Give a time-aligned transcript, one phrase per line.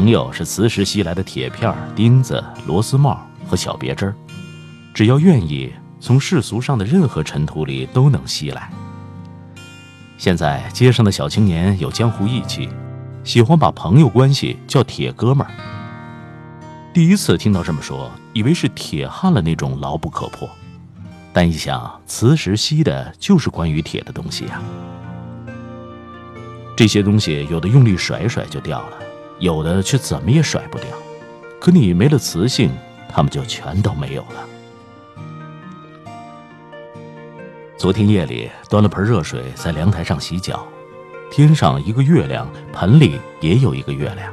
[0.00, 4.10] 朋友是磁石吸来的铁片、钉子、螺丝帽和小别针，
[4.94, 8.70] 只要愿意，从世俗上的任何尘土里都能吸来。
[10.16, 12.66] 现在街上的小青年有江湖义气，
[13.24, 15.52] 喜欢把朋友关系叫铁哥们儿。
[16.94, 20.48] 第一次听到这么说，以为是铁汉了那种牢不可破，
[21.30, 24.62] 但一想，磁石吸的就是关于铁的东西呀。
[26.74, 29.09] 这些东西有的用力甩甩就掉了。
[29.40, 30.86] 有的却怎么也甩不掉，
[31.58, 32.70] 可你没了磁性，
[33.08, 34.46] 他们就全都没有了。
[37.78, 40.66] 昨天夜里端了盆热水在凉台上洗脚，
[41.30, 44.30] 天上一个月亮，盆里也有一个月亮。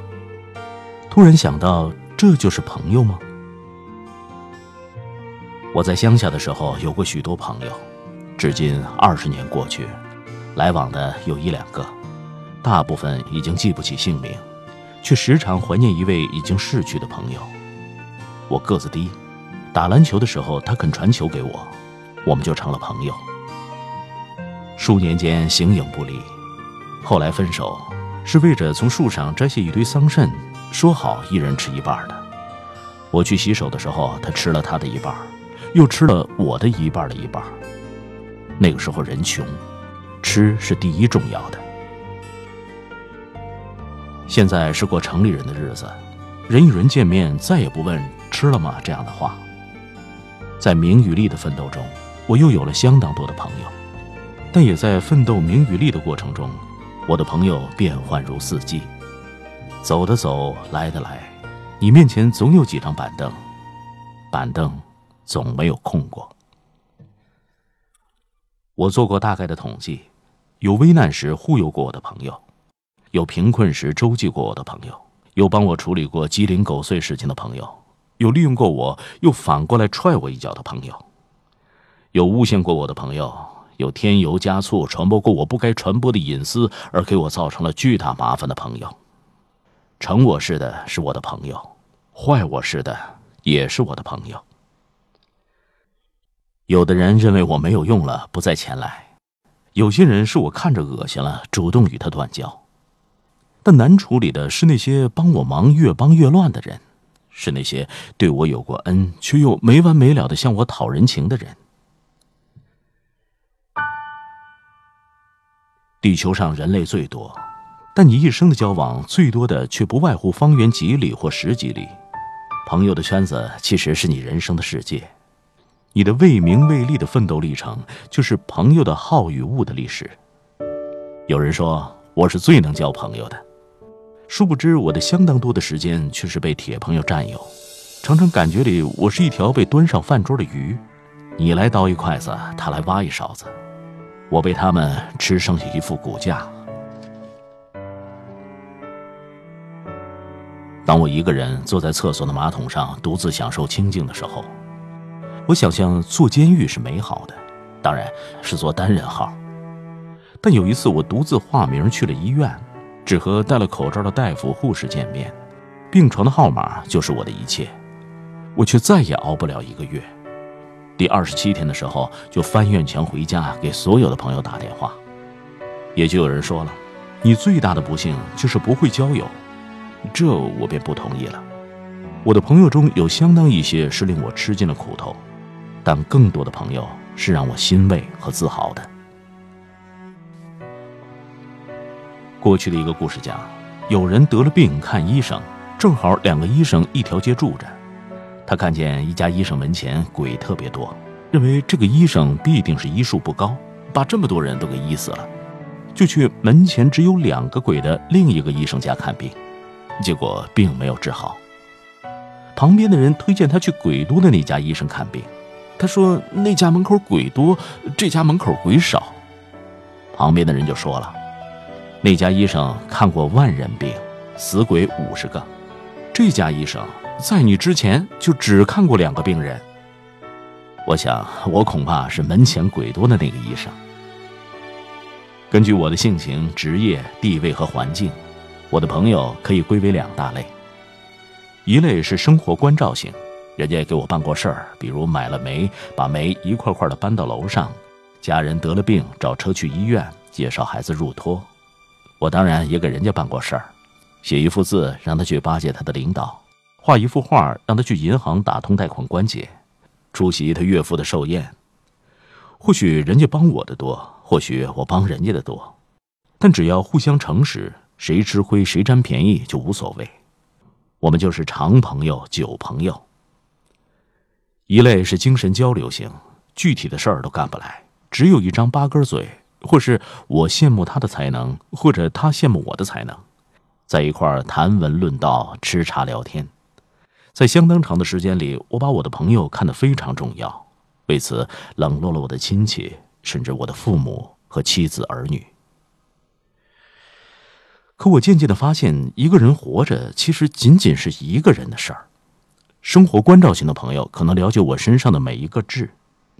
[1.10, 3.18] 突然想到，这就是朋友吗？
[5.74, 7.72] 我在乡下的时候有过许多朋友，
[8.38, 9.88] 至今二十年过去，
[10.56, 11.86] 来往的有一两个，
[12.62, 14.32] 大部分已经记不起姓名。
[15.02, 17.42] 却时常怀念一位已经逝去的朋友。
[18.48, 19.10] 我个子低，
[19.74, 21.68] 打篮球的时候他肯传球给我，
[22.26, 23.14] 我们就成了朋友。
[24.78, 26.20] 数年间形影不离，
[27.04, 27.78] 后来分手，
[28.24, 30.30] 是为着从树上摘下一堆桑葚，
[30.72, 32.16] 说好一人吃一半的。
[33.10, 35.16] 我去洗手的时候，他吃了他的一半，
[35.74, 37.42] 又吃了我的一半的一半。
[38.60, 39.46] 那个时候人穷，
[40.22, 41.60] 吃是第一重要的。
[44.28, 45.90] 现在是过城里人的日子，
[46.50, 49.36] 人与人见面再也不问吃了吗这样的话。
[50.60, 51.86] 在名与利的奋斗中，
[52.28, 53.68] 我又有了相当多的朋友，
[54.52, 56.50] 但也在奋斗名与利的过程中，
[57.08, 58.82] 我的朋友变幻如四季，
[59.82, 61.20] 走的走，来的来，
[61.80, 63.32] 你面前总有几张板凳，
[64.30, 64.78] 板凳
[65.24, 66.30] 总没有空过。
[68.76, 70.02] 我做过大概的统计，
[70.60, 72.38] 有危难时忽悠过我的朋友。
[73.12, 74.94] 有贫困时周济过我的朋友，
[75.36, 77.68] 有帮我处理过鸡零狗碎事情的朋友，
[78.18, 81.06] 有利用过我又反过来踹我一脚的朋友，
[82.12, 83.34] 有诬陷过我的朋友，
[83.78, 88.98] 有添油加醋传播过我不该传播的隐私而给我造成了巨大麻烦的朋友。
[90.00, 91.60] 成我事的是我的朋友，
[92.14, 92.98] 坏我事的
[93.44, 94.40] 也是我的朋友。
[96.68, 98.90] 有的人认为我没有用了，不再前来；
[99.74, 102.67] 有些人是我看着恶心了，主动与他断交。
[103.68, 106.80] 但难处理的是那些帮我忙越帮越乱的人，
[107.30, 107.86] 是那些
[108.16, 111.54] 对我有过恩却又没完没了的向我讨人情的人。
[116.00, 117.38] 地球上人类最多，
[117.94, 121.86] 但你一生的交往最多的却不外乎方圆几里或十几里。
[122.70, 125.06] 朋友的圈子其实是你人生的世界，
[125.92, 127.78] 你的为名为利的奋斗历程，
[128.10, 130.10] 就是朋友的好与恶的历史。
[131.28, 133.44] 有人说我是最能交朋友的。
[134.28, 137.40] 殊不知，我的相当多的时间却是被铁朋友占有，
[138.04, 140.78] 常常感觉里我是一条被端上饭桌的鱼，
[141.38, 143.46] 你来倒一筷子，他来挖一勺子，
[144.30, 146.46] 我被他们吃剩下一副骨架。
[150.86, 154.44] 当我一个人坐在厕所的马桶上独自享受清静的时候，
[155.48, 157.34] 我想象坐监狱是美好的，
[157.82, 158.06] 当然
[158.42, 159.32] 是坐单人号。
[160.42, 162.54] 但有一次，我独自化名去了医院。
[163.08, 165.34] 只和戴了口罩的大夫、护士见面，
[165.90, 167.70] 病床的号码就是我的一切，
[168.54, 170.04] 我却再也熬不了一个月。
[170.98, 174.92] 第二十七天的时候，就翻院墙回家，给所有的朋友打电话。
[175.96, 176.74] 也就有人说了
[177.24, 179.26] ：“你最大的不幸就是不会交友。”
[180.14, 181.42] 这我便不同意了。
[182.26, 185.16] 我的朋友中有相当一些是令我吃尽了苦头，
[185.82, 188.82] 但更多的朋友是让我欣慰和自豪的。
[192.48, 193.38] 过去的一个故事讲，
[193.90, 195.38] 有人得了病看医生，
[195.78, 197.68] 正好两个医生一条街住着。
[198.46, 200.96] 他看见一家医生门前鬼特别多，
[201.30, 203.54] 认为这个医生必定是医术不高，
[203.92, 205.28] 把这么多人都给医死了，
[205.94, 209.30] 就去门前只有两个鬼的另一个医生家看病，
[210.02, 211.36] 结果并没有治好。
[212.56, 215.22] 旁边的人推荐他去鬼多的那家医生看病，
[215.78, 217.60] 他说那家门口鬼多，
[217.98, 219.12] 这家门口鬼少。
[220.16, 221.14] 旁边的人就说了。
[222.08, 223.92] 那家医生看过万人病，
[224.38, 225.44] 死鬼五十个。
[226.14, 226.82] 这家医生
[227.20, 229.60] 在你之前就只看过两个病人。
[230.86, 233.70] 我想，我恐怕是门前鬼多的那个医生。
[235.50, 238.10] 根据我的性情、职业、地位和环境，
[238.70, 240.46] 我的朋友可以归为两大类。
[241.66, 243.12] 一类是生活关照型，
[243.58, 247.68] 人家也给我办过事儿，比如买了煤，把煤一块块的搬到楼上；
[248.22, 251.44] 家人得了病，找车去医院，介绍孩子入托。
[252.20, 253.66] 我当然也给人家办过事儿，
[254.24, 256.42] 写一幅字让他去巴结他的领导，
[256.78, 259.48] 画一幅画让他去银行打通贷款关节，
[260.14, 261.54] 出席他岳父的寿宴。
[262.58, 265.76] 或许人家帮我的多，或许我帮人家的多，
[266.40, 270.10] 但只要互相诚实，谁吃亏谁占便宜就无所谓。
[271.00, 273.04] 我们就是长朋友、久朋友。
[274.66, 276.12] 一类是精神交流型，
[276.56, 279.30] 具体的事儿都干不来，只有一张八根嘴。
[279.68, 283.16] 或是我羡慕他的才能，或者他羡慕我的才能，
[283.86, 286.48] 在一块谈文论道、吃茶聊天，
[287.34, 290.66] 在相当长的时间里，我把我的朋友看得非常重要，
[291.08, 295.46] 为此冷落了我的亲戚，甚至我的父母和妻子儿女。
[297.98, 302.08] 可我渐渐的发现，一个人活着其实仅仅是一个人的事儿。
[302.80, 305.92] 生活关照型的朋友可能了解我身上的每一个痣，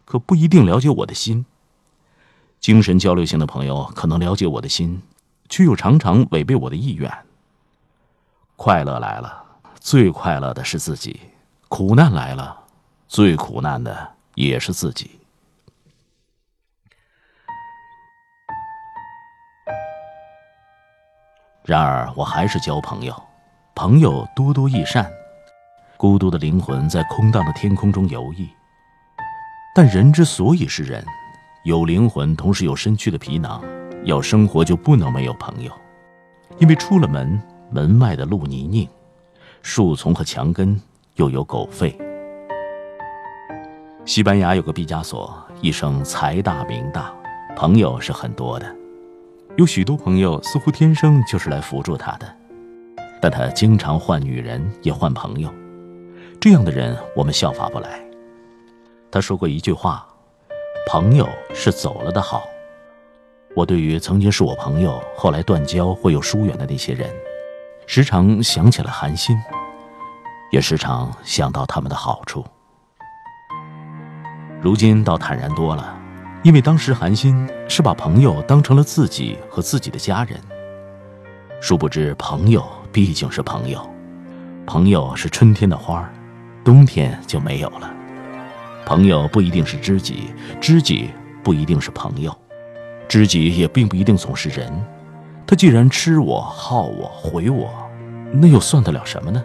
[0.06, 1.46] 可不一定了解我的心。
[2.60, 5.02] 精神交流型的朋友可能了解我的心，
[5.48, 7.12] 却又常常违背我的意愿。
[8.56, 9.44] 快乐来了，
[9.80, 11.18] 最快乐的是自己；
[11.70, 12.58] 苦难来了，
[13.08, 15.12] 最苦难的也是自己。
[21.64, 23.24] 然而，我还是交朋友，
[23.76, 25.10] 朋友多多益善。
[25.98, 28.48] 孤独的灵魂在空荡的天空中游弋，
[29.74, 31.06] 但人之所以是人。
[31.68, 33.62] 有灵魂，同时有身躯的皮囊，
[34.06, 35.70] 要生活就不能没有朋友，
[36.60, 37.38] 因为出了门，
[37.70, 38.88] 门外的路泥泞，
[39.62, 40.80] 树丛和墙根
[41.16, 41.94] 又有狗吠。
[44.06, 47.14] 西班牙有个毕加索，一生财大名大，
[47.58, 48.76] 朋友是很多的，
[49.58, 52.34] 有许多朋友似乎天生就是来辅助他的，
[53.22, 55.54] 但他经常换女人，也换朋友，
[56.40, 58.02] 这样的人我们效法不来。
[59.12, 60.07] 他说过一句话。
[60.88, 62.48] 朋友是走了的好。
[63.54, 67.14] 我对于曾经是我朋友，后来断交或又疏远的那些人，
[67.86, 69.38] 时常想起了寒心，
[70.50, 72.46] 也时常想到他们的好处。
[74.62, 75.94] 如今倒坦然多了，
[76.42, 80.40] 因为当时寒心是把朋友当成了自己和自己的家人。
[81.60, 83.86] 殊不知，朋友毕竟是朋友，
[84.66, 86.10] 朋友是春天的花，
[86.64, 87.94] 冬天就没有了。
[88.88, 90.30] 朋友不一定是知己，
[90.62, 91.10] 知己
[91.44, 92.34] 不一定是朋友，
[93.06, 94.72] 知己也并不一定总是人。
[95.46, 97.70] 他既然吃我、耗我、毁我，
[98.32, 99.44] 那又算得了什么呢？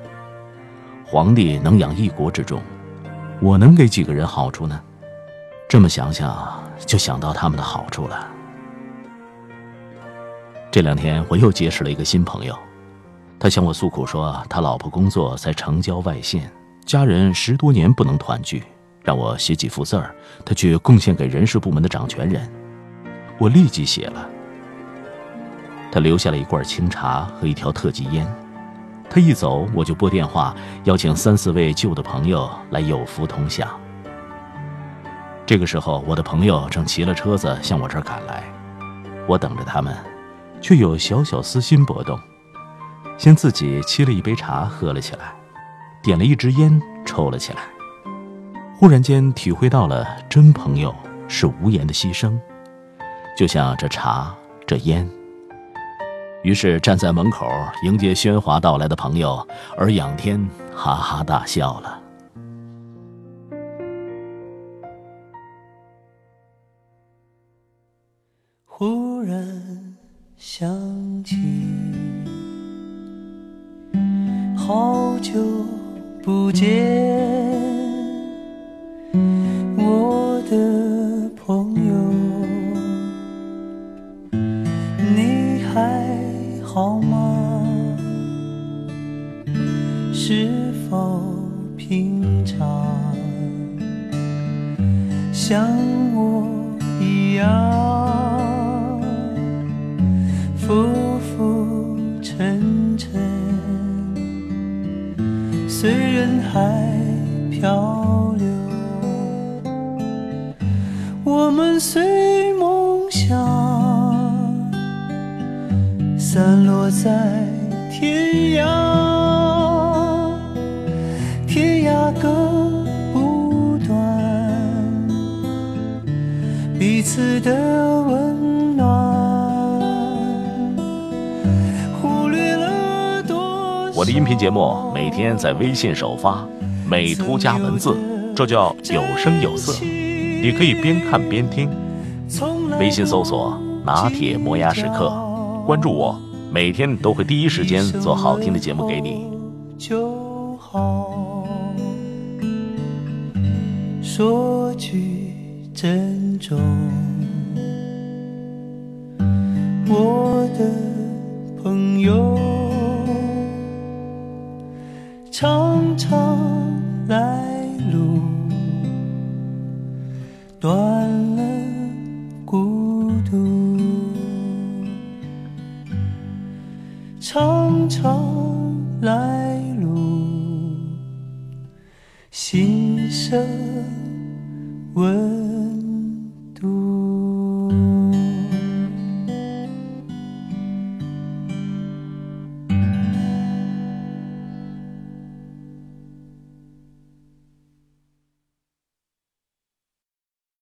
[1.05, 2.63] 皇帝能养一国之众，
[3.41, 4.81] 我能给几个人好处呢？
[5.69, 8.29] 这么想想，就想到他们的好处了。
[10.71, 12.57] 这两天我又结识了一个新朋友，
[13.41, 16.49] 他向我诉苦说，他老婆工作在城郊外县，
[16.87, 18.63] 家人十多年不能团聚。
[19.05, 22.49] 让我写几幅字儿，他去贡献给人事部门的掌权人。
[23.39, 24.29] 我立即写了。
[25.91, 28.27] 他留下了一罐清茶和一条特级烟。
[29.11, 30.55] 他一走，我就拨电话
[30.85, 33.69] 邀请三四位旧的朋友来有福同享。
[35.45, 38.43] 这个时候，我的朋友正骑了车子向我这儿赶来，
[39.27, 39.95] 我等着他们，
[40.63, 42.19] 却有小小私心波动，
[43.19, 45.35] 先自己沏了一杯茶喝了起来，
[46.03, 47.65] 点了一支烟抽了起来。
[48.83, 50.93] 忽然间体会到了真朋友
[51.29, 52.37] 是无言的牺牲，
[53.39, 54.35] 就像这茶
[54.67, 55.09] 这烟。
[56.43, 57.47] 于是站在门口
[57.85, 59.47] 迎接喧哗到来的朋友，
[59.79, 62.03] 而仰天哈哈大笑了。
[68.67, 69.95] 忽然
[70.37, 71.37] 想起，
[74.57, 75.41] 好久
[76.21, 77.72] 不见。
[90.15, 91.21] 是否
[91.77, 92.87] 平常，
[95.33, 95.67] 像
[96.15, 96.47] 我
[97.01, 99.01] 一样
[100.55, 100.85] 浮
[101.19, 103.11] 浮沉沉，
[105.67, 106.61] 随人海
[107.51, 108.47] 漂流。
[111.25, 113.37] 我们随梦想
[116.19, 117.45] 散落在
[117.91, 119.02] 天涯。
[127.15, 127.53] 此的
[128.05, 128.89] 温暖。
[132.01, 136.43] 忽略了多我的音频节目每天在微信首发，
[136.89, 137.95] 美图加文字，
[138.35, 139.85] 这叫有声有色。
[139.85, 141.69] 你可以边看边听。
[142.81, 145.13] 微信搜索“拿铁磨牙时刻”，
[145.67, 146.19] 关注我，
[146.51, 149.27] 每天都会第一时间做好听的节目给你。
[149.77, 151.45] 就好。
[154.01, 155.35] 说句
[155.75, 156.59] 真中。
[159.89, 162.37] 我的朋友
[165.31, 166.37] 常常
[167.07, 168.19] 来路
[170.59, 171.43] 断了
[172.45, 173.79] 孤独，
[177.21, 179.97] 常常来路
[182.33, 183.72] 心声。